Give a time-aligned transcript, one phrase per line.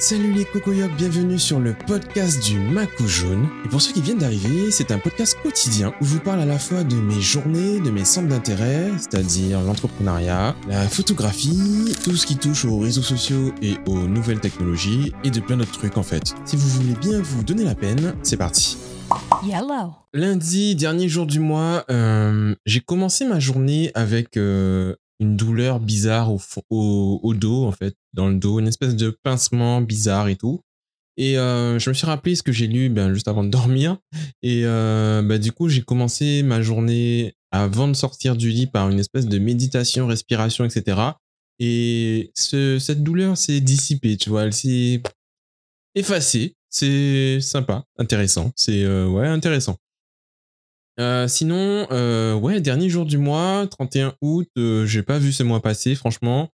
[0.00, 3.46] Salut les cocoyocs, bienvenue sur le podcast du Macou Jaune.
[3.66, 6.46] Et pour ceux qui viennent d'arriver, c'est un podcast quotidien où je vous parle à
[6.46, 12.24] la fois de mes journées, de mes centres d'intérêt, c'est-à-dire l'entrepreneuriat, la photographie, tout ce
[12.24, 16.02] qui touche aux réseaux sociaux et aux nouvelles technologies, et de plein d'autres trucs en
[16.02, 16.34] fait.
[16.46, 18.78] Si vous voulez bien vous donner la peine, c'est parti.
[19.44, 19.92] Yellow.
[20.12, 26.32] Lundi, dernier jour du mois, euh, j'ai commencé ma journée avec euh, une douleur bizarre
[26.70, 30.60] au, dos, en fait, dans le dos, une espèce de pincement bizarre et tout.
[31.16, 33.98] Et euh, je me suis rappelé ce que j'ai lu ben, juste avant de dormir.
[34.42, 38.88] Et euh, ben, du coup, j'ai commencé ma journée avant de sortir du lit par
[38.88, 40.98] une espèce de méditation, respiration, etc.
[41.58, 45.02] Et ce, cette douleur s'est dissipée, tu vois, elle s'est
[45.94, 46.54] effacée.
[46.70, 48.52] C'est sympa, intéressant.
[48.56, 49.76] C'est euh, ouais, intéressant.
[51.00, 55.42] Euh, sinon, euh, ouais, dernier jour du mois, 31 août, euh, j'ai pas vu ce
[55.42, 56.50] mois passer, franchement.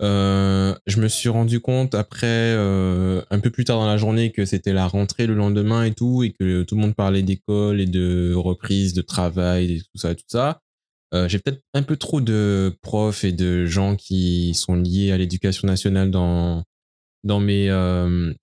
[0.00, 4.44] Euh, je me suis rendu compte après, un peu plus tard dans la journée, que
[4.44, 7.86] c'était la rentrée le lendemain et tout, et que tout le monde parlait d'école et
[7.86, 10.60] de reprise de travail et tout ça, tout ça.
[11.26, 15.66] J'ai peut-être un peu trop de profs et de gens qui sont liés à l'éducation
[15.66, 16.62] nationale dans,
[17.24, 17.68] dans mes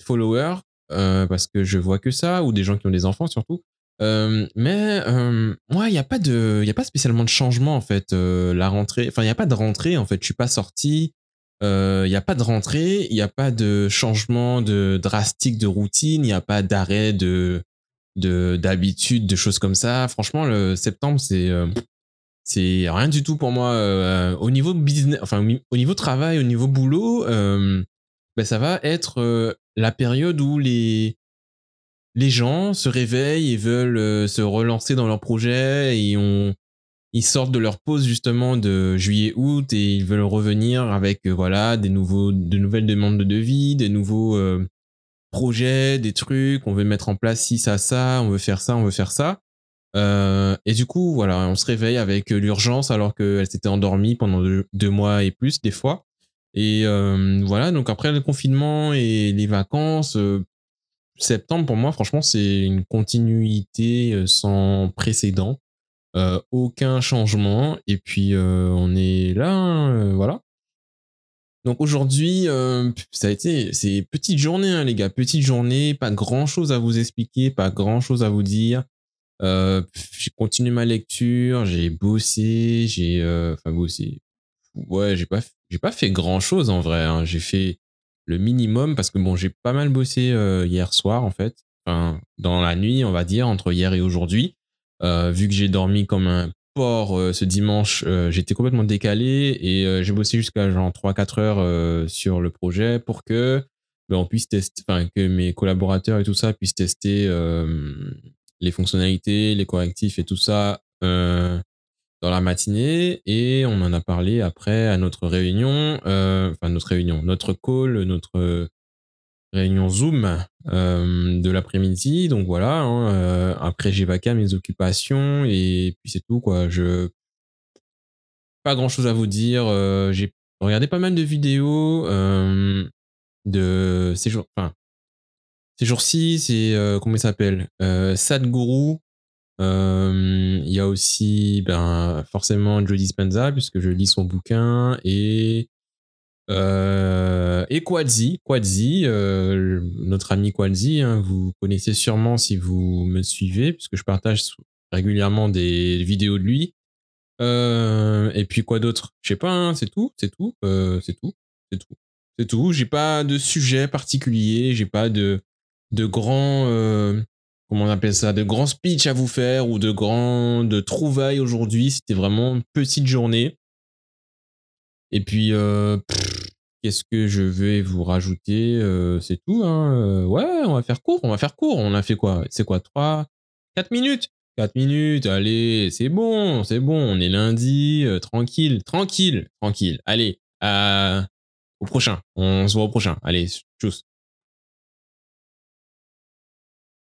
[0.03, 0.58] followers,
[0.90, 3.62] parce que je vois que ça, ou des gens qui ont des enfants surtout.
[4.00, 7.82] Mais euh, moi, il n'y a pas de, il a pas spécialement de changement en
[7.82, 8.14] fait.
[8.14, 10.18] Euh, la rentrée, enfin, il n'y a pas de rentrée en fait.
[10.22, 11.14] Je suis pas sorti.
[11.62, 13.08] Il n'y a pas de rentrée.
[13.10, 16.24] Il n'y a pas de changement de drastique de routine.
[16.24, 17.64] Il n'y a pas d'arrêt de
[18.18, 20.08] de d'habitude, de choses comme ça.
[20.08, 21.50] Franchement, le septembre, c'est
[22.44, 24.36] c'est rien du tout pour moi.
[24.40, 28.80] Au niveau business, enfin au ni- au niveau travail, au niveau boulot, ben, ça va
[28.84, 31.18] être la période où les
[32.16, 36.18] les gens se réveillent et veulent euh, se relancer dans leur projet et
[37.14, 41.78] ils sortent de leur pause justement de juillet-août et ils veulent revenir avec euh, voilà
[41.78, 44.66] des nouveaux, de nouvelles demandes de devis, des nouveaux euh,
[45.32, 46.66] projets, des trucs.
[46.66, 48.22] On veut mettre en place ci, ça, ça.
[48.24, 49.42] On veut faire ça, on veut faire ça.
[50.66, 54.44] Et du coup, voilà, on se réveille avec l'urgence alors qu'elle s'était endormie pendant
[54.74, 56.06] deux, mois et plus des fois.
[56.54, 56.84] Et
[57.46, 60.18] voilà, donc après le confinement et les vacances,
[61.18, 65.59] septembre, pour moi, franchement, c'est une continuité euh, sans précédent.
[66.16, 67.78] Euh, aucun changement.
[67.88, 70.42] Et puis, euh, on est là, hein, voilà.
[71.66, 72.46] Donc aujourd'hui,
[73.12, 76.78] ça a été, c'est petite journée, hein, les gars, petite journée, pas grand chose à
[76.78, 78.84] vous expliquer, pas grand chose à vous dire.
[79.42, 83.20] J'ai continué ma lecture, j'ai bossé, j'ai,
[83.54, 84.22] enfin bossé.
[84.75, 85.40] Ouais, j'ai pas,
[85.72, 87.04] j'ai pas fait grand chose en vrai.
[87.04, 87.25] hein.
[87.25, 87.80] J'ai fait
[88.25, 92.19] le minimum parce que bon, j'ai pas mal bossé euh, hier soir en fait, enfin
[92.38, 94.56] dans la nuit, on va dire entre hier et aujourd'hui.
[95.03, 100.03] Euh, vu que j'ai dormi comme un porc euh, ce dimanche, j'étais complètement décalé et
[100.03, 103.63] j'ai bossé jusqu'à genre 3-4 heures sur le projet pour que
[104.09, 107.28] ben, puisse tester, enfin que mes collaborateurs et tout ça puissent tester
[108.62, 110.81] les fonctionnalités, les correctifs et tout ça
[112.25, 116.88] dans la matinée et on en a parlé après à notre réunion, euh, enfin notre
[116.88, 118.68] réunion, notre call, notre
[119.53, 120.44] réunion Zoom
[120.74, 122.28] euh, de l'après-midi.
[122.28, 126.68] Donc voilà, hein, euh, après j'ai vaqué mes occupations et puis c'est tout quoi.
[126.68, 127.09] Je
[128.63, 129.66] pas grand chose à vous dire.
[130.12, 132.07] j'ai regardé pas mal de vidéos
[133.46, 134.74] de ces jours, enfin
[135.78, 137.69] ces jours-ci, c'est comment il s'appelle
[138.16, 138.97] Sadhguru.
[139.62, 145.70] Euh, Il y a aussi ben forcément Joe Dispenza puisque je lis son bouquin et
[146.52, 148.40] euh, et Quadzi,
[149.06, 154.44] euh, notre ami Quadzi, hein, vous connaissez sûrement si vous me suivez, puisque je partage
[154.92, 156.76] régulièrement des vidéos de lui.
[157.42, 159.14] Euh, et puis quoi d'autre?
[159.22, 161.34] Je sais pas, hein, c'est tout, c'est tout, c'est tout,
[161.72, 161.96] c'est tout,
[162.38, 162.72] c'est tout.
[162.72, 165.42] J'ai pas de sujet particulier, j'ai pas de
[165.92, 166.68] de grands,
[167.70, 171.40] comment on appelle ça, de grands speech à vous faire ou de grands de trouvailles
[171.40, 171.92] aujourd'hui.
[171.92, 173.58] C'était vraiment une petite journée.
[175.12, 175.98] Et puis, euh,
[176.81, 179.64] qu'est-ce que je vais vous rajouter Euh, C'est tout.
[179.64, 179.94] Hein.
[179.96, 181.19] Euh, Ouais, on va faire court.
[181.24, 181.78] On va faire court.
[181.78, 182.44] On a fait quoi?
[182.50, 183.25] C'est quoi 3
[183.75, 184.30] 4 minutes?
[184.57, 185.25] 4 minutes.
[185.25, 186.63] Allez, c'est bon.
[186.63, 186.98] C'est bon.
[186.98, 188.06] On est lundi.
[188.22, 188.84] tranquille.
[188.84, 189.48] Tranquille.
[189.62, 190.00] Tranquille.
[190.06, 190.39] Allez.
[191.80, 192.19] au prochain.
[192.36, 193.18] On se voit au prochain.
[193.22, 193.48] Allez,
[193.81, 194.04] tchuss.